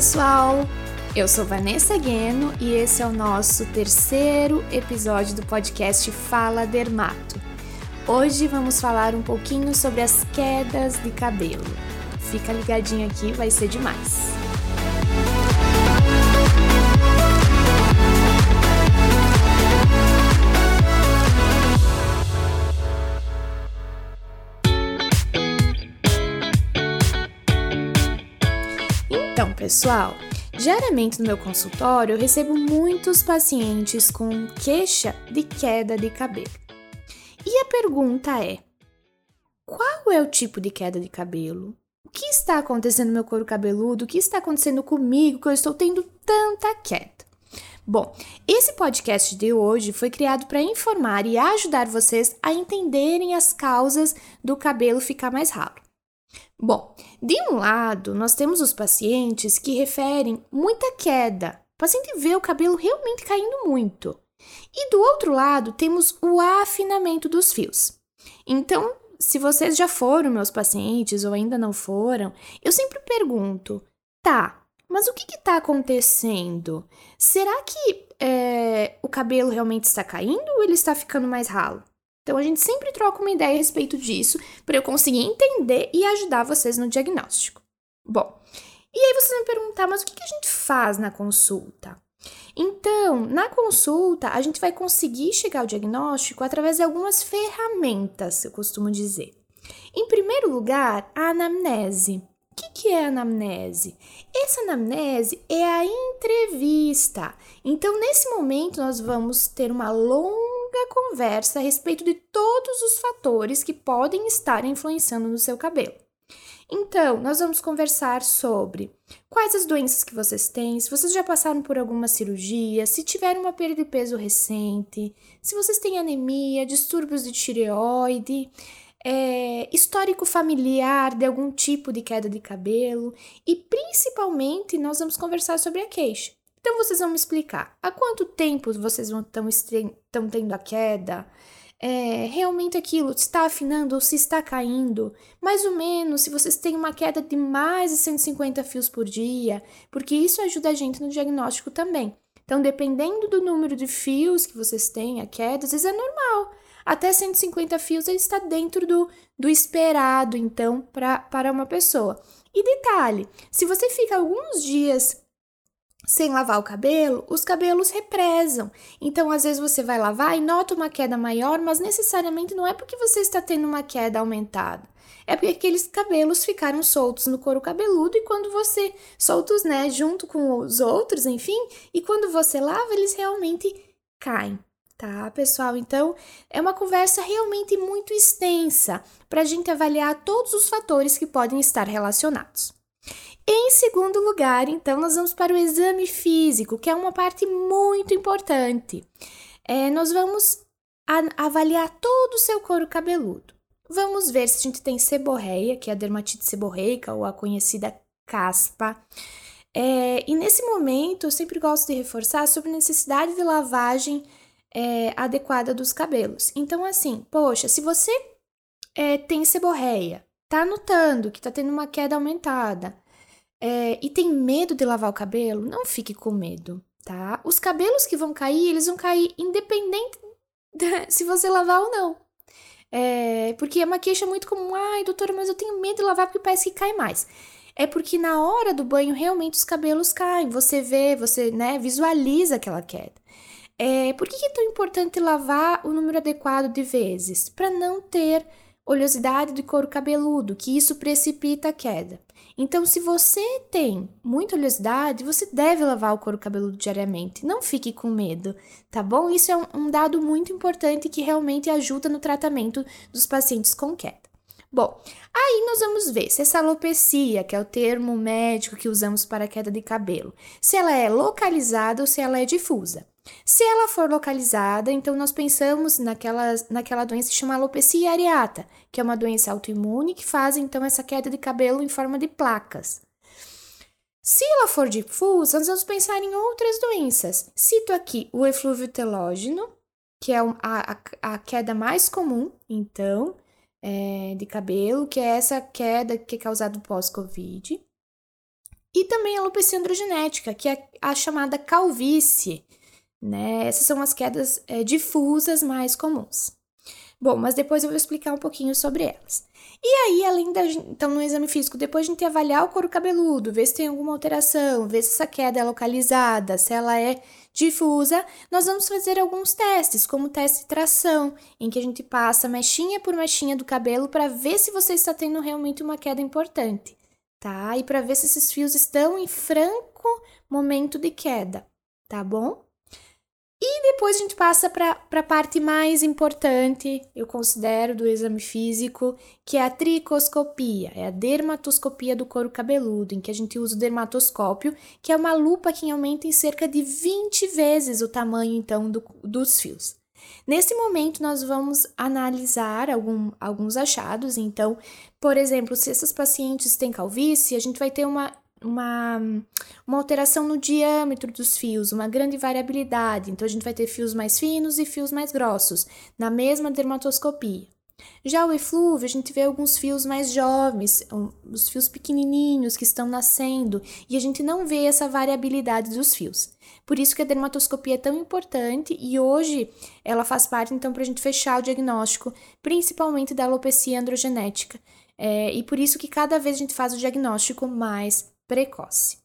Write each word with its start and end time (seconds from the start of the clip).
pessoal! 0.00 0.66
Eu 1.14 1.28
sou 1.28 1.44
Vanessa 1.44 1.98
Gueno 1.98 2.54
e 2.58 2.72
esse 2.72 3.02
é 3.02 3.06
o 3.06 3.12
nosso 3.12 3.66
terceiro 3.66 4.64
episódio 4.72 5.36
do 5.36 5.44
podcast 5.44 6.10
Fala 6.10 6.66
Dermato. 6.66 7.38
Hoje 8.08 8.46
vamos 8.46 8.80
falar 8.80 9.14
um 9.14 9.20
pouquinho 9.20 9.74
sobre 9.74 10.00
as 10.00 10.24
quedas 10.32 10.98
de 11.02 11.10
cabelo. 11.10 11.62
Fica 12.18 12.50
ligadinho 12.50 13.08
aqui, 13.08 13.30
vai 13.32 13.50
ser 13.50 13.68
demais. 13.68 14.39
Pessoal, 29.70 30.16
diariamente 30.58 31.20
no 31.20 31.28
meu 31.28 31.38
consultório 31.38 32.16
eu 32.16 32.18
recebo 32.18 32.58
muitos 32.58 33.22
pacientes 33.22 34.10
com 34.10 34.48
queixa 34.48 35.14
de 35.30 35.44
queda 35.44 35.96
de 35.96 36.10
cabelo. 36.10 36.50
E 37.46 37.56
a 37.60 37.66
pergunta 37.66 38.44
é: 38.44 38.58
qual 39.64 40.10
é 40.10 40.20
o 40.20 40.26
tipo 40.26 40.60
de 40.60 40.70
queda 40.70 40.98
de 40.98 41.08
cabelo? 41.08 41.72
O 42.04 42.10
que 42.10 42.26
está 42.26 42.58
acontecendo 42.58 43.06
no 43.06 43.12
meu 43.12 43.22
couro 43.22 43.44
cabeludo? 43.44 44.04
O 44.04 44.08
que 44.08 44.18
está 44.18 44.38
acontecendo 44.38 44.82
comigo 44.82 45.40
que 45.40 45.46
eu 45.46 45.52
estou 45.52 45.72
tendo 45.72 46.02
tanta 46.26 46.74
queda? 46.74 47.24
Bom, 47.86 48.12
esse 48.48 48.72
podcast 48.72 49.36
de 49.36 49.52
hoje 49.52 49.92
foi 49.92 50.10
criado 50.10 50.46
para 50.46 50.60
informar 50.60 51.26
e 51.26 51.38
ajudar 51.38 51.86
vocês 51.86 52.34
a 52.42 52.52
entenderem 52.52 53.36
as 53.36 53.52
causas 53.52 54.16
do 54.42 54.56
cabelo 54.56 55.00
ficar 55.00 55.30
mais 55.30 55.50
ralo. 55.50 55.89
Bom, 56.58 56.94
de 57.22 57.34
um 57.50 57.56
lado, 57.56 58.14
nós 58.14 58.34
temos 58.34 58.60
os 58.60 58.72
pacientes 58.72 59.58
que 59.58 59.74
referem 59.74 60.44
muita 60.52 60.92
queda. 60.92 61.60
O 61.74 61.78
paciente 61.78 62.18
vê 62.18 62.36
o 62.36 62.40
cabelo 62.40 62.76
realmente 62.76 63.24
caindo 63.24 63.66
muito. 63.66 64.18
E 64.74 64.90
do 64.90 65.00
outro 65.00 65.32
lado, 65.32 65.72
temos 65.72 66.16
o 66.22 66.40
afinamento 66.40 67.28
dos 67.28 67.52
fios. 67.52 67.98
Então, 68.46 68.94
se 69.18 69.38
vocês 69.38 69.76
já 69.76 69.88
foram 69.88 70.30
meus 70.30 70.50
pacientes 70.50 71.24
ou 71.24 71.32
ainda 71.32 71.58
não 71.58 71.72
foram, 71.72 72.32
eu 72.62 72.72
sempre 72.72 73.00
pergunto: 73.00 73.82
tá, 74.22 74.62
mas 74.88 75.06
o 75.08 75.14
que 75.14 75.34
está 75.34 75.56
acontecendo? 75.56 76.84
Será 77.18 77.62
que 77.62 78.08
é, 78.18 78.98
o 79.02 79.08
cabelo 79.08 79.50
realmente 79.50 79.84
está 79.84 80.02
caindo 80.02 80.48
ou 80.56 80.62
ele 80.62 80.74
está 80.74 80.94
ficando 80.94 81.28
mais 81.28 81.48
ralo? 81.48 81.82
Então 82.22 82.36
a 82.36 82.42
gente 82.42 82.60
sempre 82.60 82.92
troca 82.92 83.20
uma 83.20 83.30
ideia 83.30 83.54
a 83.54 83.56
respeito 83.56 83.96
disso 83.96 84.38
para 84.64 84.76
eu 84.76 84.82
conseguir 84.82 85.20
entender 85.20 85.90
e 85.92 86.04
ajudar 86.04 86.44
vocês 86.44 86.76
no 86.76 86.88
diagnóstico. 86.88 87.62
Bom, 88.06 88.40
e 88.94 88.98
aí 88.98 89.14
vocês 89.14 89.30
vão 89.30 89.40
me 89.40 89.46
perguntar, 89.46 89.86
mas 89.86 90.02
o 90.02 90.06
que 90.06 90.22
a 90.22 90.26
gente 90.26 90.48
faz 90.48 90.98
na 90.98 91.10
consulta? 91.10 91.96
Então, 92.56 93.24
na 93.24 93.48
consulta, 93.48 94.28
a 94.28 94.42
gente 94.42 94.60
vai 94.60 94.72
conseguir 94.72 95.32
chegar 95.32 95.60
ao 95.60 95.66
diagnóstico 95.66 96.44
através 96.44 96.76
de 96.76 96.82
algumas 96.82 97.22
ferramentas, 97.22 98.44
eu 98.44 98.50
costumo 98.50 98.90
dizer. 98.90 99.32
Em 99.94 100.06
primeiro 100.08 100.50
lugar, 100.50 101.10
a 101.14 101.30
anamnese. 101.30 102.22
O 102.52 102.56
que, 102.56 102.82
que 102.82 102.88
é 102.88 103.04
a 103.04 103.08
anamnese? 103.08 103.96
Essa 104.34 104.62
anamnese 104.62 105.40
é 105.48 105.64
a 105.64 105.84
entrevista. 105.84 107.34
Então, 107.64 107.98
nesse 107.98 108.28
momento, 108.30 108.80
nós 108.80 109.00
vamos 109.00 109.46
ter 109.46 109.70
uma 109.70 109.90
longa 109.90 110.49
longa 110.70 110.88
conversa 110.88 111.58
a 111.58 111.62
respeito 111.62 112.04
de 112.04 112.14
todos 112.14 112.82
os 112.82 113.00
fatores 113.00 113.62
que 113.62 113.72
podem 113.72 114.26
estar 114.26 114.64
influenciando 114.64 115.28
no 115.28 115.38
seu 115.38 115.58
cabelo. 115.58 115.94
Então, 116.72 117.20
nós 117.20 117.40
vamos 117.40 117.60
conversar 117.60 118.22
sobre 118.22 118.92
quais 119.28 119.56
as 119.56 119.66
doenças 119.66 120.04
que 120.04 120.14
vocês 120.14 120.48
têm, 120.48 120.78
se 120.78 120.88
vocês 120.88 121.12
já 121.12 121.24
passaram 121.24 121.60
por 121.62 121.76
alguma 121.76 122.06
cirurgia, 122.06 122.86
se 122.86 123.02
tiveram 123.02 123.40
uma 123.40 123.52
perda 123.52 123.74
de 123.74 123.84
peso 123.84 124.16
recente, 124.16 125.12
se 125.42 125.56
vocês 125.56 125.78
têm 125.78 125.98
anemia, 125.98 126.64
distúrbios 126.64 127.24
de 127.24 127.32
tireoide, 127.32 128.48
é, 129.04 129.68
histórico 129.74 130.24
familiar 130.24 131.16
de 131.16 131.26
algum 131.26 131.50
tipo 131.50 131.92
de 131.92 132.02
queda 132.02 132.28
de 132.30 132.38
cabelo 132.38 133.12
e 133.44 133.56
principalmente 133.56 134.78
nós 134.78 135.00
vamos 135.00 135.16
conversar 135.16 135.58
sobre 135.58 135.80
a 135.80 135.88
queixa. 135.88 136.30
Então 136.60 136.76
vocês 136.76 136.98
vão 137.00 137.08
me 137.08 137.16
explicar 137.16 137.76
há 137.82 137.90
quanto 137.90 138.24
tempo 138.24 138.72
vocês 138.74 139.10
estão 139.10 140.28
tendo 140.28 140.52
a 140.52 140.58
queda? 140.58 141.26
É, 141.82 142.26
realmente 142.26 142.76
aquilo 142.76 143.10
está 143.10 143.46
afinando 143.46 143.94
ou 143.94 144.00
se 144.02 144.14
está 144.14 144.42
caindo? 144.42 145.14
Mais 145.40 145.64
ou 145.64 145.74
menos 145.74 146.20
se 146.20 146.28
vocês 146.30 146.56
têm 146.56 146.76
uma 146.76 146.92
queda 146.92 147.22
de 147.22 147.36
mais 147.36 147.90
de 147.90 147.96
150 147.96 148.62
fios 148.64 148.88
por 148.88 149.06
dia, 149.06 149.62
porque 149.90 150.14
isso 150.14 150.42
ajuda 150.42 150.68
a 150.68 150.74
gente 150.74 151.00
no 151.00 151.08
diagnóstico 151.08 151.70
também. 151.70 152.14
Então, 152.44 152.60
dependendo 152.60 153.28
do 153.28 153.40
número 153.40 153.76
de 153.76 153.86
fios 153.86 154.44
que 154.44 154.56
vocês 154.56 154.90
têm, 154.90 155.20
a 155.20 155.26
queda, 155.26 155.64
às 155.64 155.72
vezes 155.72 155.86
é 155.86 155.92
normal. 155.92 156.52
Até 156.84 157.12
150 157.12 157.78
fios 157.78 158.08
ele 158.08 158.16
está 158.16 158.40
dentro 158.40 158.86
do, 158.86 159.08
do 159.38 159.48
esperado, 159.48 160.36
então, 160.36 160.80
pra, 160.80 161.18
para 161.18 161.52
uma 161.52 161.64
pessoa. 161.64 162.20
E 162.52 162.62
detalhe: 162.62 163.28
se 163.50 163.64
você 163.64 163.88
fica 163.90 164.16
alguns 164.16 164.62
dias 164.62 165.22
sem 166.06 166.32
lavar 166.32 166.58
o 166.58 166.62
cabelo, 166.62 167.24
os 167.28 167.44
cabelos 167.44 167.90
represam. 167.90 168.70
Então, 169.00 169.30
às 169.30 169.44
vezes 169.44 169.60
você 169.60 169.82
vai 169.82 169.98
lavar 169.98 170.36
e 170.36 170.40
nota 170.40 170.74
uma 170.74 170.88
queda 170.88 171.16
maior, 171.16 171.60
mas 171.60 171.78
necessariamente 171.78 172.54
não 172.54 172.66
é 172.66 172.72
porque 172.72 172.96
você 172.96 173.20
está 173.20 173.40
tendo 173.40 173.66
uma 173.66 173.82
queda 173.82 174.18
aumentada. 174.18 174.88
É 175.26 175.36
porque 175.36 175.48
aqueles 175.48 175.86
cabelos 175.86 176.44
ficaram 176.44 176.82
soltos 176.82 177.26
no 177.26 177.38
couro 177.38 177.60
cabeludo 177.60 178.16
e 178.16 178.22
quando 178.22 178.50
você 178.50 178.92
soltos, 179.18 179.62
né, 179.62 179.88
junto 179.90 180.26
com 180.26 180.58
os 180.58 180.80
outros, 180.80 181.26
enfim, 181.26 181.58
e 181.94 182.00
quando 182.00 182.32
você 182.32 182.60
lava, 182.60 182.92
eles 182.92 183.14
realmente 183.14 183.72
caem. 184.18 184.58
Tá, 184.98 185.30
pessoal? 185.30 185.76
Então, 185.76 186.14
é 186.50 186.60
uma 186.60 186.74
conversa 186.74 187.22
realmente 187.22 187.74
muito 187.76 188.12
extensa 188.12 189.02
para 189.30 189.40
a 189.40 189.44
gente 189.44 189.70
avaliar 189.70 190.24
todos 190.24 190.52
os 190.52 190.68
fatores 190.68 191.16
que 191.16 191.26
podem 191.26 191.58
estar 191.58 191.88
relacionados. 191.88 192.79
Em 193.46 193.70
segundo 193.70 194.20
lugar, 194.20 194.68
então, 194.68 195.00
nós 195.00 195.14
vamos 195.14 195.34
para 195.34 195.52
o 195.52 195.56
exame 195.56 196.06
físico, 196.06 196.78
que 196.78 196.90
é 196.90 196.94
uma 196.94 197.12
parte 197.12 197.46
muito 197.46 198.14
importante. 198.14 199.04
É, 199.66 199.90
nós 199.90 200.12
vamos 200.12 200.64
avaliar 201.36 201.90
todo 202.00 202.34
o 202.34 202.38
seu 202.38 202.60
couro 202.60 202.86
cabeludo. 202.86 203.54
Vamos 203.88 204.30
ver 204.30 204.48
se 204.48 204.58
a 204.58 204.62
gente 204.62 204.80
tem 204.80 204.98
seborreia, 204.98 205.76
que 205.76 205.90
é 205.90 205.92
a 205.92 205.96
dermatite 205.96 206.44
seborreica 206.44 207.12
ou 207.12 207.24
a 207.24 207.32
conhecida 207.32 208.00
caspa. 208.24 208.96
É, 209.74 210.24
e 210.30 210.34
nesse 210.36 210.62
momento, 210.62 211.26
eu 211.26 211.30
sempre 211.30 211.58
gosto 211.58 211.88
de 211.88 211.94
reforçar 211.94 212.46
sobre 212.46 212.70
a 212.70 212.74
necessidade 212.74 213.34
de 213.34 213.42
lavagem 213.42 214.24
é, 214.74 215.12
adequada 215.16 215.74
dos 215.74 215.92
cabelos. 215.92 216.52
Então, 216.54 216.84
assim, 216.84 217.26
poxa, 217.30 217.66
se 217.66 217.80
você 217.80 218.12
é, 218.94 219.18
tem 219.18 219.44
seborreia, 219.44 220.24
tá 220.48 220.64
notando 220.64 221.30
que 221.30 221.40
tá 221.40 221.50
tendo 221.50 221.70
uma 221.70 221.86
queda 221.86 222.14
aumentada, 222.14 222.96
é, 223.60 223.98
e 224.02 224.08
tem 224.08 224.32
medo 224.32 224.74
de 224.74 224.84
lavar 224.84 225.10
o 225.10 225.14
cabelo, 225.14 225.60
não 225.60 225.84
fique 225.84 226.14
com 226.14 226.30
medo, 226.30 226.82
tá? 227.04 227.40
Os 227.44 227.58
cabelos 227.58 228.06
que 228.06 228.16
vão 228.16 228.32
cair, 228.32 228.70
eles 228.70 228.86
vão 228.86 228.96
cair 228.96 229.34
independente 229.38 230.18
de, 230.74 231.10
se 231.10 231.24
você 231.24 231.48
lavar 231.48 231.80
ou 231.80 231.90
não. 231.90 232.16
É, 232.92 233.54
porque 233.58 233.80
é 233.80 233.84
uma 233.84 233.98
queixa 233.98 234.26
muito 234.26 234.48
comum. 234.48 234.74
Ai, 234.74 235.04
doutora, 235.04 235.32
mas 235.32 235.48
eu 235.48 235.54
tenho 235.54 235.80
medo 235.80 235.96
de 235.96 236.02
lavar 236.02 236.26
porque 236.26 236.40
parece 236.40 236.70
que 236.70 236.78
cai 236.78 236.92
mais. 236.94 237.26
É 237.76 237.86
porque 237.86 238.18
na 238.18 238.42
hora 238.42 238.74
do 238.74 238.84
banho 238.84 239.14
realmente 239.14 239.54
os 239.54 239.64
cabelos 239.64 240.12
caem. 240.12 240.48
Você 240.50 240.80
vê, 240.82 241.14
você 241.14 241.50
né, 241.50 241.78
visualiza 241.78 242.56
aquela 242.56 242.82
queda. 242.82 243.14
É, 243.78 244.12
por 244.14 244.28
que 244.28 244.44
é 244.44 244.50
tão 244.50 244.64
importante 244.64 245.20
lavar 245.20 245.80
o 245.86 245.92
número 245.92 246.18
adequado 246.18 246.72
de 246.72 246.82
vezes? 246.82 247.48
Para 247.48 247.70
não 247.70 248.00
ter 248.02 248.46
oleosidade 248.90 249.52
de 249.52 249.62
couro 249.62 249.86
cabeludo, 249.86 250.56
que 250.56 250.76
isso 250.76 250.96
precipita 250.96 251.68
a 251.68 251.72
queda. 251.72 252.20
Então, 252.58 252.84
se 252.84 252.98
você 252.98 253.60
tem 253.70 254.08
muita 254.22 254.56
oleosidade, 254.56 255.22
você 255.22 255.46
deve 255.52 255.84
lavar 255.84 256.12
o 256.12 256.18
couro 256.18 256.36
cabeludo 256.36 256.76
diariamente. 256.76 257.46
Não 257.46 257.62
fique 257.62 257.92
com 257.92 258.10
medo, 258.10 258.54
tá 258.90 259.00
bom? 259.00 259.30
Isso 259.30 259.52
é 259.52 259.56
um, 259.56 259.90
dado 259.90 260.20
muito 260.20 260.52
importante 260.52 261.08
que 261.08 261.22
realmente 261.22 261.70
ajuda 261.70 262.08
no 262.08 262.18
tratamento 262.18 262.84
dos 263.12 263.26
pacientes 263.26 263.74
com 263.74 263.94
queda. 263.94 264.18
Bom, 264.72 265.00
aí 265.32 265.64
nós 265.66 265.78
vamos 265.78 266.10
ver 266.10 266.28
se 266.30 266.42
essa 266.42 266.58
alopecia, 266.58 267.44
que 267.44 267.54
é 267.54 267.60
o 267.60 267.64
termo 267.64 268.16
médico 268.16 268.76
que 268.76 268.88
usamos 268.88 269.24
para 269.24 269.48
queda 269.48 269.70
de 269.70 269.82
cabelo, 269.82 270.34
se 270.60 270.76
ela 270.76 270.92
é 270.92 271.08
localizada 271.08 272.02
ou 272.02 272.06
se 272.06 272.20
ela 272.20 272.40
é 272.40 272.44
difusa. 272.44 273.06
Se 273.44 273.62
ela 273.62 273.88
for 273.88 274.10
localizada, 274.10 274.90
então 274.90 275.14
nós 275.14 275.30
pensamos 275.30 275.98
naquela, 275.98 276.54
naquela 276.70 277.04
doença 277.04 277.28
que 277.28 277.34
chama 277.34 277.54
alopecia 277.54 278.12
areata, 278.12 278.66
que 278.90 279.00
é 279.00 279.04
uma 279.04 279.16
doença 279.16 279.52
autoimune 279.52 280.14
que 280.14 280.26
faz 280.26 280.56
então 280.56 280.84
essa 280.84 281.02
queda 281.02 281.28
de 281.28 281.38
cabelo 281.38 281.82
em 281.82 281.88
forma 281.88 282.18
de 282.18 282.26
placas. 282.26 283.02
Se 284.22 284.44
ela 284.44 284.68
for 284.68 284.88
difusa, 284.88 285.58
nós 285.58 285.66
vamos 285.66 285.84
pensar 285.84 286.18
em 286.22 286.34
outras 286.34 286.78
doenças. 286.80 287.50
Cito 287.54 287.92
aqui 287.92 288.28
o 288.32 288.46
eflúvio 288.46 288.88
telógeno, 288.88 289.68
que 290.22 290.32
é 290.32 290.38
a, 290.38 290.54
a, 290.62 291.34
a 291.34 291.38
queda 291.38 291.74
mais 291.74 292.08
comum, 292.08 292.52
então, 292.68 293.34
é, 293.82 294.34
de 294.36 294.46
cabelo, 294.46 295.06
que 295.06 295.18
é 295.18 295.36
essa 295.36 295.60
queda 295.60 296.18
que 296.18 296.36
é 296.36 296.38
causada 296.38 296.78
pós-Covid. 296.80 297.80
e 298.94 299.04
também 299.04 299.36
a 299.36 299.40
alopecia 299.40 299.78
androgenética, 299.78 300.54
que 300.54 300.68
é 300.68 300.88
a 301.00 301.14
chamada 301.14 301.58
calvície. 301.58 302.64
Né? 303.20 303.66
Essas 303.66 303.86
são 303.86 304.00
as 304.00 304.14
quedas 304.14 304.62
é, 304.66 304.82
difusas 304.82 305.62
mais 305.62 305.94
comuns. 305.94 306.52
Bom, 307.20 307.36
mas 307.36 307.54
depois 307.54 307.82
eu 307.82 307.90
vou 307.90 307.96
explicar 307.96 308.32
um 308.32 308.38
pouquinho 308.38 308.74
sobre 308.74 309.04
elas. 309.04 309.44
E 309.82 309.88
aí, 309.88 310.24
além 310.24 310.52
da. 310.54 310.64
Então, 310.64 311.10
no 311.10 311.20
exame 311.20 311.48
físico, 311.48 311.76
depois 311.76 312.06
de 312.06 312.12
a 312.12 312.14
gente 312.14 312.24
avaliar 312.24 312.64
o 312.64 312.68
couro 312.68 312.88
cabeludo, 312.88 313.52
ver 313.52 313.66
se 313.66 313.74
tem 313.74 313.88
alguma 313.88 314.12
alteração, 314.12 314.88
ver 314.88 315.02
se 315.02 315.10
essa 315.10 315.26
queda 315.26 315.60
é 315.60 315.64
localizada, 315.64 316.56
se 316.56 316.72
ela 316.72 316.98
é 316.98 317.22
difusa, 317.52 318.24
nós 318.50 318.64
vamos 318.64 318.88
fazer 318.88 319.18
alguns 319.18 319.52
testes, 319.52 320.06
como 320.06 320.26
o 320.26 320.30
teste 320.30 320.60
de 320.60 320.66
tração, 320.66 321.34
em 321.58 321.68
que 321.68 321.78
a 321.78 321.82
gente 321.82 322.02
passa 322.02 322.48
mechinha 322.48 323.00
por 323.00 323.14
mechinha 323.14 323.56
do 323.56 323.64
cabelo 323.64 324.08
para 324.08 324.28
ver 324.28 324.58
se 324.58 324.70
você 324.70 324.94
está 324.94 325.12
tendo 325.12 325.40
realmente 325.40 325.82
uma 325.82 325.98
queda 325.98 326.22
importante, 326.22 326.96
tá? 327.38 327.76
E 327.76 327.84
para 327.84 328.00
ver 328.00 328.16
se 328.16 328.26
esses 328.26 328.50
fios 328.50 328.74
estão 328.74 329.18
em 329.18 329.26
franco 329.26 330.08
momento 330.48 330.98
de 330.98 331.10
queda, 331.10 331.66
tá 332.08 332.24
bom? 332.24 332.69
E 333.62 333.82
depois 333.92 334.16
a 334.16 334.18
gente 334.20 334.34
passa 334.34 334.70
para 334.70 334.96
a 335.10 335.22
parte 335.22 335.60
mais 335.60 336.02
importante, 336.02 337.02
eu 337.14 337.26
considero, 337.26 337.94
do 337.94 338.06
exame 338.06 338.40
físico, 338.40 339.18
que 339.44 339.58
é 339.58 339.62
a 339.62 339.68
tricoscopia, 339.68 340.90
é 340.94 341.06
a 341.06 341.10
dermatoscopia 341.10 342.16
do 342.16 342.24
couro 342.24 342.48
cabeludo, 342.48 343.14
em 343.14 343.20
que 343.20 343.30
a 343.30 343.34
gente 343.34 343.58
usa 343.58 343.76
o 343.76 343.78
dermatoscópio, 343.78 344.74
que 345.02 345.12
é 345.12 345.16
uma 345.16 345.34
lupa 345.34 345.74
que 345.74 345.90
aumenta 345.90 346.26
em 346.26 346.32
cerca 346.32 346.66
de 346.66 346.80
20 346.80 347.48
vezes 347.48 348.00
o 348.00 348.08
tamanho, 348.08 348.54
então, 348.54 348.90
do, 348.90 349.04
dos 349.22 349.60
fios. 349.60 350.00
Nesse 350.46 350.74
momento, 350.74 351.22
nós 351.22 351.42
vamos 351.42 351.86
analisar 351.98 352.88
algum, 352.88 353.30
alguns 353.38 353.76
achados. 353.76 354.38
Então, 354.38 354.78
por 355.20 355.36
exemplo, 355.36 355.76
se 355.76 355.90
essas 355.90 356.12
pacientes 356.12 356.76
têm 356.76 356.90
calvície, 356.90 357.56
a 357.56 357.60
gente 357.60 357.78
vai 357.78 357.90
ter 357.90 358.06
uma 358.06 358.32
uma, 358.64 359.18
uma 359.86 359.98
alteração 359.98 360.46
no 360.46 360.58
diâmetro 360.58 361.32
dos 361.32 361.56
fios, 361.56 361.92
uma 361.92 362.08
grande 362.08 362.36
variabilidade. 362.36 363.30
Então, 363.30 363.46
a 363.46 363.48
gente 363.48 363.64
vai 363.64 363.74
ter 363.74 363.86
fios 363.86 364.14
mais 364.14 364.38
finos 364.38 364.78
e 364.78 364.84
fios 364.84 365.12
mais 365.12 365.32
grossos, 365.32 365.86
na 366.18 366.30
mesma 366.30 366.70
dermatoscopia. 366.70 367.66
Já 368.24 368.46
o 368.46 368.52
eflúvio, 368.52 369.04
a 369.04 369.08
gente 369.08 369.32
vê 369.32 369.42
alguns 369.42 369.78
fios 369.78 370.04
mais 370.06 370.32
jovens, 370.32 371.06
os 371.44 371.68
fios 371.68 371.88
pequenininhos 371.88 372.76
que 372.76 372.84
estão 372.84 373.06
nascendo, 373.06 373.82
e 374.08 374.16
a 374.16 374.20
gente 374.20 374.42
não 374.42 374.66
vê 374.66 374.84
essa 374.84 375.08
variabilidade 375.08 375.90
dos 375.90 376.14
fios. 376.14 376.50
Por 376.84 376.98
isso 376.98 377.14
que 377.14 377.22
a 377.22 377.26
dermatoscopia 377.26 377.94
é 377.94 377.98
tão 377.98 378.18
importante 378.18 378.96
e 378.98 379.18
hoje 379.18 379.70
ela 380.04 380.24
faz 380.24 380.46
parte, 380.46 380.74
então, 380.74 380.92
para 380.92 381.02
a 381.02 381.06
gente 381.06 381.20
fechar 381.20 381.58
o 381.58 381.62
diagnóstico, 381.62 382.32
principalmente 382.62 383.34
da 383.34 383.44
alopecia 383.44 384.00
androgenética. 384.00 384.78
É, 385.16 385.52
e 385.52 385.62
por 385.62 385.78
isso 385.78 385.98
que 385.98 386.08
cada 386.08 386.38
vez 386.38 386.56
a 386.56 386.58
gente 386.58 386.74
faz 386.74 386.94
o 386.94 386.96
diagnóstico 386.96 387.68
mais 387.68 388.29
precoce. 388.50 389.18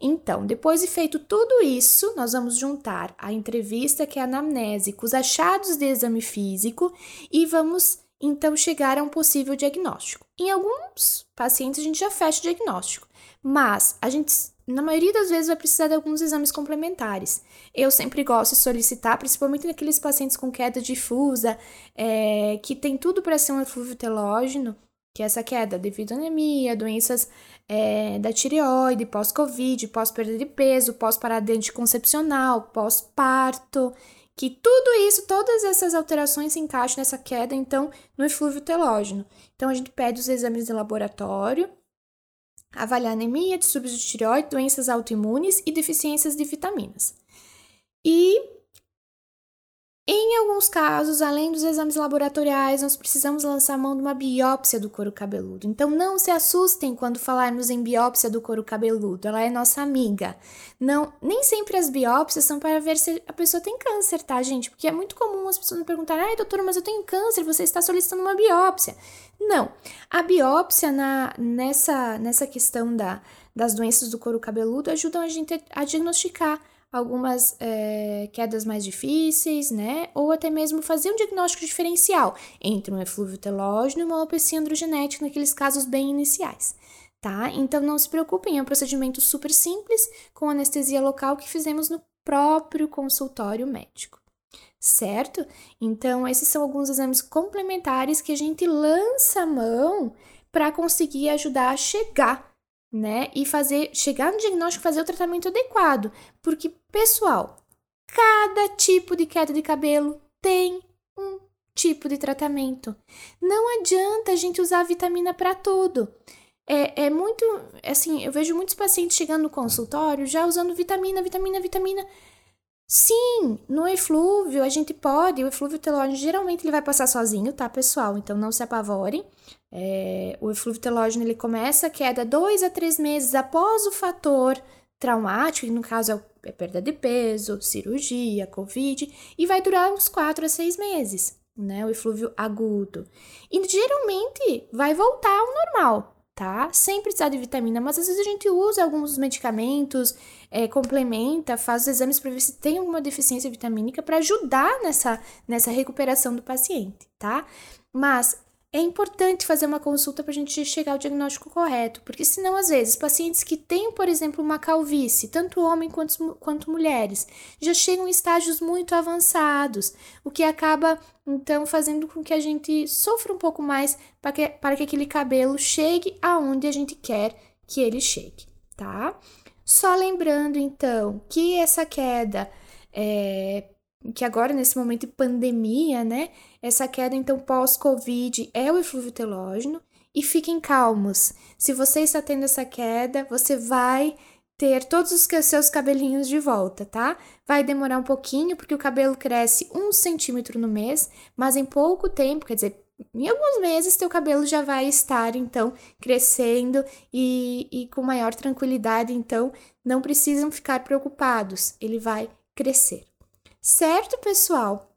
Então, 0.00 0.44
depois 0.44 0.80
de 0.80 0.88
feito 0.88 1.20
tudo 1.20 1.62
isso, 1.62 2.12
nós 2.16 2.32
vamos 2.32 2.58
juntar 2.58 3.14
a 3.16 3.32
entrevista, 3.32 4.04
que 4.04 4.18
é 4.18 4.22
a 4.22 4.24
anamnese, 4.24 4.92
com 4.92 5.06
os 5.06 5.14
achados 5.14 5.76
de 5.76 5.86
exame 5.86 6.20
físico 6.20 6.92
e 7.30 7.46
vamos 7.46 8.00
então 8.20 8.56
chegar 8.56 8.98
a 8.98 9.02
um 9.02 9.08
possível 9.08 9.54
diagnóstico. 9.54 10.26
Em 10.36 10.50
alguns 10.50 11.24
pacientes 11.36 11.78
a 11.80 11.84
gente 11.84 12.00
já 12.00 12.10
fecha 12.10 12.40
o 12.40 12.42
diagnóstico, 12.42 13.06
mas 13.40 13.96
a 14.02 14.10
gente, 14.10 14.32
na 14.66 14.82
maioria 14.82 15.12
das 15.12 15.30
vezes, 15.30 15.46
vai 15.46 15.56
precisar 15.56 15.86
de 15.86 15.94
alguns 15.94 16.20
exames 16.20 16.50
complementares. 16.50 17.42
Eu 17.72 17.90
sempre 17.92 18.24
gosto 18.24 18.52
de 18.54 18.58
solicitar, 18.58 19.18
principalmente 19.18 19.66
naqueles 19.66 20.00
pacientes 20.00 20.36
com 20.36 20.50
queda 20.50 20.80
difusa, 20.80 21.56
é, 21.94 22.58
que 22.62 22.74
tem 22.74 22.96
tudo 22.96 23.22
para 23.22 23.38
ser 23.38 23.52
um 23.52 23.60
eflúvio 23.60 23.94
telógeno, 23.94 24.76
que 25.14 25.22
é 25.22 25.26
essa 25.26 25.44
queda 25.44 25.78
devido 25.78 26.12
à 26.12 26.16
anemia, 26.16 26.74
doenças 26.74 27.30
é, 27.68 28.18
da 28.18 28.32
tireoide, 28.32 29.06
pós-Covid, 29.06 29.86
pós-perda 29.88 30.36
de 30.36 30.44
peso, 30.44 30.94
pós-parada 30.94 31.52
anticoncepcional, 31.52 32.62
pós-parto, 32.72 33.94
que 34.36 34.50
tudo 34.50 34.90
isso, 35.06 35.24
todas 35.28 35.62
essas 35.62 35.94
alterações 35.94 36.52
se 36.52 36.58
encaixam 36.58 36.98
nessa 36.98 37.16
queda, 37.16 37.54
então, 37.54 37.92
no 38.18 38.24
eflúvio 38.24 38.60
telógeno. 38.60 39.24
Então, 39.54 39.68
a 39.68 39.74
gente 39.74 39.92
pede 39.92 40.20
os 40.20 40.28
exames 40.28 40.66
de 40.66 40.72
laboratório, 40.72 41.70
avaliar 42.74 43.12
anemia, 43.12 43.56
distúrbios 43.56 43.96
de 43.96 44.04
tireoide, 44.04 44.50
doenças 44.50 44.88
autoimunes 44.88 45.62
e 45.64 45.70
deficiências 45.70 46.34
de 46.34 46.44
vitaminas. 46.44 47.14
E 48.04 48.36
em 50.06 50.36
alguns 50.36 50.68
casos, 50.68 51.22
além 51.22 51.50
dos 51.50 51.62
exames 51.62 51.96
laboratoriais, 51.96 52.82
nós 52.82 52.94
precisamos 52.94 53.42
lançar 53.42 53.78
mão 53.78 53.94
de 53.96 54.02
uma 54.02 54.12
biópsia 54.12 54.78
do 54.78 54.90
couro 54.90 55.10
cabeludo. 55.10 55.66
Então, 55.66 55.88
não 55.88 56.18
se 56.18 56.30
assustem 56.30 56.94
quando 56.94 57.18
falarmos 57.18 57.70
em 57.70 57.82
biópsia 57.82 58.28
do 58.28 58.38
couro 58.38 58.62
cabeludo, 58.62 59.26
ela 59.26 59.40
é 59.40 59.48
nossa 59.48 59.80
amiga. 59.80 60.36
Não, 60.78 61.10
nem 61.22 61.42
sempre 61.42 61.78
as 61.78 61.88
biópsias 61.88 62.44
são 62.44 62.58
para 62.58 62.78
ver 62.80 62.98
se 62.98 63.22
a 63.26 63.32
pessoa 63.32 63.62
tem 63.62 63.78
câncer, 63.78 64.22
tá, 64.22 64.42
gente? 64.42 64.70
Porque 64.70 64.86
é 64.86 64.92
muito 64.92 65.14
comum 65.14 65.48
as 65.48 65.56
pessoas 65.56 65.80
me 65.80 65.86
perguntarem: 65.86 66.22
ai, 66.22 66.36
doutora, 66.36 66.62
mas 66.62 66.76
eu 66.76 66.82
tenho 66.82 67.02
câncer, 67.04 67.42
você 67.42 67.62
está 67.62 67.80
solicitando 67.80 68.20
uma 68.20 68.34
biópsia. 68.34 68.94
Não, 69.40 69.72
a 70.10 70.22
biópsia 70.22 70.92
na, 70.92 71.32
nessa, 71.38 72.18
nessa 72.18 72.46
questão 72.46 72.94
da, 72.94 73.22
das 73.56 73.72
doenças 73.72 74.10
do 74.10 74.18
couro 74.18 74.38
cabeludo 74.38 74.90
ajuda 74.90 75.20
a 75.20 75.28
gente 75.28 75.58
a 75.70 75.84
diagnosticar 75.84 76.60
algumas 76.94 77.56
é, 77.58 78.28
quedas 78.32 78.64
mais 78.64 78.84
difíceis, 78.84 79.70
né? 79.70 80.08
Ou 80.14 80.30
até 80.30 80.48
mesmo 80.48 80.80
fazer 80.80 81.10
um 81.10 81.16
diagnóstico 81.16 81.66
diferencial 81.66 82.36
entre 82.60 82.94
um 82.94 83.00
eflúvio 83.00 83.36
telógeno 83.36 84.02
e 84.02 84.04
uma 84.04 84.16
alopecia 84.16 84.60
androgenética 84.60 85.24
naqueles 85.24 85.52
casos 85.52 85.84
bem 85.84 86.10
iniciais, 86.10 86.76
tá? 87.20 87.50
Então 87.50 87.80
não 87.80 87.98
se 87.98 88.08
preocupem, 88.08 88.58
é 88.58 88.62
um 88.62 88.64
procedimento 88.64 89.20
super 89.20 89.52
simples 89.52 90.08
com 90.32 90.48
anestesia 90.48 91.00
local 91.00 91.36
que 91.36 91.48
fizemos 91.48 91.90
no 91.90 92.00
próprio 92.24 92.86
consultório 92.86 93.66
médico. 93.66 94.20
Certo? 94.78 95.44
Então, 95.80 96.28
esses 96.28 96.46
são 96.46 96.62
alguns 96.62 96.90
exames 96.90 97.22
complementares 97.22 98.20
que 98.20 98.32
a 98.32 98.36
gente 98.36 98.66
lança 98.66 99.40
a 99.40 99.46
mão 99.46 100.12
para 100.52 100.70
conseguir 100.70 101.30
ajudar 101.30 101.70
a 101.70 101.76
chegar 101.76 102.53
né? 102.94 103.28
E 103.34 103.44
fazer, 103.44 103.90
chegar 103.92 104.30
no 104.30 104.38
diagnóstico, 104.38 104.84
fazer 104.84 105.00
o 105.00 105.04
tratamento 105.04 105.48
adequado. 105.48 106.12
Porque, 106.40 106.72
pessoal, 106.92 107.56
cada 108.06 108.68
tipo 108.76 109.16
de 109.16 109.26
queda 109.26 109.52
de 109.52 109.60
cabelo 109.60 110.20
tem 110.40 110.80
um 111.18 111.40
tipo 111.74 112.08
de 112.08 112.16
tratamento. 112.16 112.94
Não 113.42 113.80
adianta 113.80 114.30
a 114.30 114.36
gente 114.36 114.60
usar 114.60 114.84
vitamina 114.84 115.34
para 115.34 115.56
tudo. 115.56 116.08
É, 116.68 117.06
é 117.06 117.10
muito, 117.10 117.44
assim, 117.82 118.24
eu 118.24 118.30
vejo 118.30 118.54
muitos 118.54 118.76
pacientes 118.76 119.16
chegando 119.16 119.42
no 119.42 119.50
consultório 119.50 120.24
já 120.24 120.46
usando 120.46 120.72
vitamina, 120.72 121.20
vitamina, 121.20 121.60
vitamina. 121.60 122.06
Sim, 122.86 123.58
no 123.68 123.88
eflúvio 123.88 124.62
a 124.62 124.68
gente 124.68 124.92
pode, 124.92 125.42
o 125.42 125.48
eflúvio 125.48 125.78
telógeno 125.78 126.16
geralmente 126.16 126.64
ele 126.64 126.70
vai 126.70 126.82
passar 126.82 127.06
sozinho, 127.06 127.52
tá, 127.52 127.68
pessoal? 127.68 128.16
Então 128.18 128.36
não 128.36 128.52
se 128.52 128.62
apavorem. 128.62 129.24
É, 129.72 130.38
o 130.40 130.50
eflúvio 130.50 130.80
telógeno 130.80 131.24
ele 131.24 131.34
começa 131.34 131.86
a 131.86 131.90
queda 131.90 132.24
dois 132.24 132.62
a 132.62 132.70
três 132.70 132.98
meses 132.98 133.34
após 133.34 133.86
o 133.86 133.92
fator 133.92 134.60
traumático, 134.98 135.66
que 135.66 135.72
no 135.72 135.80
caso 135.82 136.12
é, 136.12 136.48
é 136.48 136.52
perda 136.52 136.80
de 136.80 136.92
peso, 136.92 137.60
cirurgia, 137.60 138.46
covid, 138.46 139.12
e 139.36 139.46
vai 139.46 139.62
durar 139.62 139.92
uns 139.92 140.08
quatro 140.08 140.44
a 140.44 140.48
seis 140.48 140.76
meses, 140.76 141.38
né? 141.56 141.84
O 141.86 141.90
eflúvio 141.90 142.32
agudo. 142.36 143.06
E 143.50 143.66
geralmente 143.66 144.68
vai 144.72 144.94
voltar 144.94 145.36
ao 145.36 145.54
normal, 145.54 146.13
tá? 146.34 146.68
Sem 146.72 147.00
precisar 147.00 147.28
de 147.28 147.38
vitamina, 147.38 147.80
mas 147.80 147.98
às 147.98 148.06
vezes 148.06 148.20
a 148.20 148.24
gente 148.30 148.48
usa 148.50 148.82
alguns 148.82 149.16
medicamentos, 149.16 150.14
é, 150.50 150.66
complementa, 150.66 151.56
faz 151.56 151.82
os 151.82 151.88
exames 151.88 152.18
para 152.18 152.30
ver 152.30 152.40
se 152.40 152.54
tem 152.54 152.78
alguma 152.78 153.00
deficiência 153.00 153.50
vitamínica 153.50 154.02
para 154.02 154.16
ajudar 154.16 154.80
nessa, 154.82 155.20
nessa 155.46 155.70
recuperação 155.70 156.34
do 156.34 156.42
paciente, 156.42 157.08
tá? 157.18 157.46
Mas 157.92 158.43
é 158.74 158.80
importante 158.80 159.46
fazer 159.46 159.66
uma 159.66 159.78
consulta 159.78 160.20
para 160.24 160.32
a 160.32 160.34
gente 160.34 160.64
chegar 160.64 160.92
ao 160.92 160.98
diagnóstico 160.98 161.48
correto, 161.48 162.02
porque 162.02 162.24
senão, 162.24 162.56
às 162.56 162.70
vezes, 162.70 162.96
pacientes 162.96 163.44
que 163.44 163.56
têm, 163.56 163.92
por 163.92 164.08
exemplo, 164.08 164.42
uma 164.42 164.58
calvície, 164.58 165.28
tanto 165.28 165.60
homem 165.60 165.88
quanto, 165.88 166.34
quanto 166.40 166.72
mulheres, 166.72 167.24
já 167.60 167.72
chegam 167.72 168.08
em 168.08 168.10
estágios 168.10 168.60
muito 168.60 168.92
avançados, 168.92 169.94
o 170.24 170.30
que 170.30 170.42
acaba, 170.42 170.98
então, 171.24 171.64
fazendo 171.64 172.08
com 172.08 172.24
que 172.24 172.34
a 172.34 172.40
gente 172.40 172.88
sofra 172.88 173.32
um 173.32 173.38
pouco 173.38 173.62
mais 173.62 173.96
para 174.20 174.32
que, 174.32 174.48
para 174.48 174.74
que 174.74 174.82
aquele 174.82 175.06
cabelo 175.06 175.56
chegue 175.56 176.18
aonde 176.20 176.66
a 176.66 176.72
gente 176.72 176.96
quer 176.96 177.32
que 177.68 177.80
ele 177.80 178.00
chegue, 178.00 178.44
tá? 178.76 179.16
Só 179.64 179.94
lembrando, 179.94 180.58
então, 180.58 181.22
que 181.28 181.54
essa 181.54 181.86
queda 181.86 182.50
é, 182.92 183.68
que 184.12 184.24
agora 184.24 184.52
nesse 184.52 184.76
momento 184.76 185.02
de 185.02 185.06
pandemia, 185.08 186.04
né, 186.04 186.30
essa 186.60 186.86
queda 186.88 187.14
então 187.14 187.38
pós-Covid 187.38 188.50
é 188.52 188.70
o 188.72 188.78
eflúvio 188.78 189.12
telógeno 189.12 189.80
e 190.14 190.22
fiquem 190.22 190.60
calmos. 190.60 191.32
Se 191.58 191.72
você 191.72 192.00
está 192.00 192.20
tendo 192.20 192.44
essa 192.44 192.64
queda, 192.64 193.26
você 193.28 193.56
vai 193.56 194.14
ter 194.56 194.84
todos 194.84 195.10
os 195.10 195.26
seus 195.44 195.68
cabelinhos 195.68 196.28
de 196.28 196.38
volta, 196.38 196.84
tá? 196.84 197.16
Vai 197.46 197.64
demorar 197.64 197.98
um 197.98 198.04
pouquinho, 198.04 198.56
porque 198.56 198.74
o 198.74 198.78
cabelo 198.78 199.16
cresce 199.16 199.68
um 199.74 199.92
centímetro 199.92 200.58
no 200.58 200.68
mês, 200.68 201.10
mas 201.36 201.56
em 201.56 201.64
pouco 201.64 202.08
tempo, 202.08 202.46
quer 202.46 202.54
dizer, 202.54 202.84
em 203.12 203.28
alguns 203.28 203.60
meses 203.60 203.96
teu 203.96 204.08
cabelo 204.08 204.46
já 204.46 204.62
vai 204.62 204.86
estar 204.86 205.34
então 205.34 205.72
crescendo 206.00 206.84
e, 207.12 207.68
e 207.72 207.88
com 207.88 208.02
maior 208.02 208.32
tranquilidade, 208.32 209.12
então 209.12 209.52
não 209.84 210.00
precisam 210.00 210.50
ficar 210.52 210.84
preocupados, 210.84 211.74
ele 211.80 211.98
vai 211.98 212.30
crescer. 212.54 213.04
Certo, 213.66 214.18
pessoal? 214.18 214.94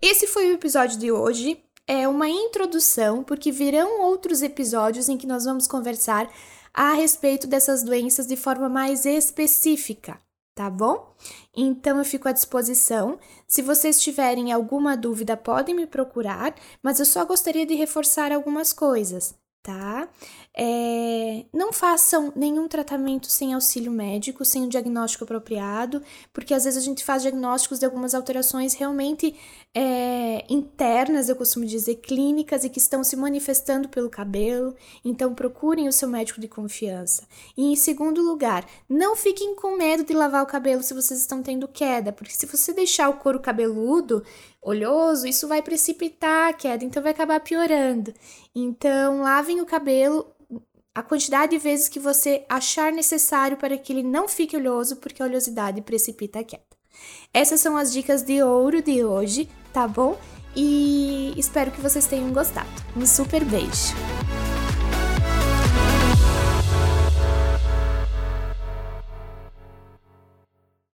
Esse 0.00 0.28
foi 0.28 0.46
o 0.46 0.54
episódio 0.54 0.96
de 1.00 1.10
hoje. 1.10 1.60
É 1.84 2.06
uma 2.06 2.28
introdução, 2.28 3.24
porque 3.24 3.50
virão 3.50 4.02
outros 4.02 4.40
episódios 4.40 5.08
em 5.08 5.18
que 5.18 5.26
nós 5.26 5.46
vamos 5.46 5.66
conversar 5.66 6.32
a 6.72 6.92
respeito 6.92 7.48
dessas 7.48 7.82
doenças 7.82 8.28
de 8.28 8.36
forma 8.36 8.68
mais 8.68 9.04
específica 9.04 10.16
tá 10.54 10.68
bom? 10.68 11.14
Então 11.56 11.98
eu 11.98 12.04
fico 12.04 12.28
à 12.28 12.32
disposição. 12.32 13.18
Se 13.46 13.62
vocês 13.62 14.00
tiverem 14.00 14.52
alguma 14.52 14.96
dúvida, 14.96 15.36
podem 15.36 15.74
me 15.74 15.86
procurar, 15.86 16.54
mas 16.82 17.00
eu 17.00 17.06
só 17.06 17.24
gostaria 17.24 17.66
de 17.66 17.74
reforçar 17.74 18.32
algumas 18.32 18.72
coisas 18.72 19.34
tá? 19.62 20.08
É, 20.54 21.44
não 21.52 21.72
façam 21.72 22.32
nenhum 22.34 22.66
tratamento 22.66 23.28
sem 23.28 23.54
auxílio 23.54 23.92
médico, 23.92 24.44
sem 24.44 24.62
um 24.62 24.68
diagnóstico 24.68 25.24
apropriado, 25.24 26.02
porque 26.32 26.52
às 26.52 26.64
vezes 26.64 26.82
a 26.82 26.84
gente 26.84 27.04
faz 27.04 27.22
diagnósticos 27.22 27.78
de 27.78 27.86
algumas 27.86 28.14
alterações 28.14 28.74
realmente 28.74 29.34
é, 29.74 30.44
internas, 30.50 31.28
eu 31.28 31.36
costumo 31.36 31.64
dizer, 31.64 31.96
clínicas 31.96 32.64
e 32.64 32.68
que 32.68 32.78
estão 32.78 33.04
se 33.04 33.16
manifestando 33.16 33.88
pelo 33.88 34.10
cabelo. 34.10 34.74
Então, 35.04 35.34
procurem 35.34 35.88
o 35.88 35.92
seu 35.92 36.08
médico 36.08 36.40
de 36.40 36.48
confiança. 36.48 37.22
E 37.56 37.72
em 37.72 37.76
segundo 37.76 38.20
lugar, 38.20 38.66
não 38.88 39.14
fiquem 39.16 39.54
com 39.54 39.76
medo 39.76 40.04
de 40.04 40.12
lavar 40.12 40.42
o 40.42 40.46
cabelo 40.46 40.82
se 40.82 40.92
vocês 40.92 41.20
estão 41.20 41.42
tendo 41.42 41.68
queda, 41.68 42.12
porque 42.12 42.34
se 42.34 42.46
você 42.46 42.72
deixar 42.72 43.08
o 43.08 43.14
couro 43.14 43.40
cabeludo, 43.40 44.22
olhoso, 44.62 45.26
isso 45.26 45.48
vai 45.48 45.60
precipitar 45.60 46.48
a 46.48 46.52
queda, 46.52 46.84
então 46.84 47.02
vai 47.02 47.12
acabar 47.12 47.40
piorando. 47.40 48.14
Então, 48.54 49.22
lavem 49.22 49.60
o 49.60 49.66
cabelo 49.66 50.32
a 50.94 51.02
quantidade 51.02 51.52
de 51.52 51.58
vezes 51.58 51.88
que 51.88 51.98
você 51.98 52.44
achar 52.48 52.92
necessário 52.92 53.56
para 53.56 53.76
que 53.78 53.92
ele 53.92 54.02
não 54.02 54.28
fique 54.28 54.56
oleoso, 54.56 54.96
porque 54.96 55.22
a 55.22 55.26
oleosidade 55.26 55.80
precipita 55.80 56.40
a 56.40 56.44
queda. 56.44 56.62
Essas 57.32 57.60
são 57.60 57.76
as 57.76 57.92
dicas 57.92 58.22
de 58.22 58.42
ouro 58.42 58.82
de 58.82 59.02
hoje, 59.02 59.48
tá 59.72 59.88
bom? 59.88 60.18
E 60.54 61.32
espero 61.36 61.70
que 61.70 61.80
vocês 61.80 62.06
tenham 62.06 62.30
gostado. 62.32 62.68
Um 62.94 63.06
super 63.06 63.42
beijo! 63.44 63.94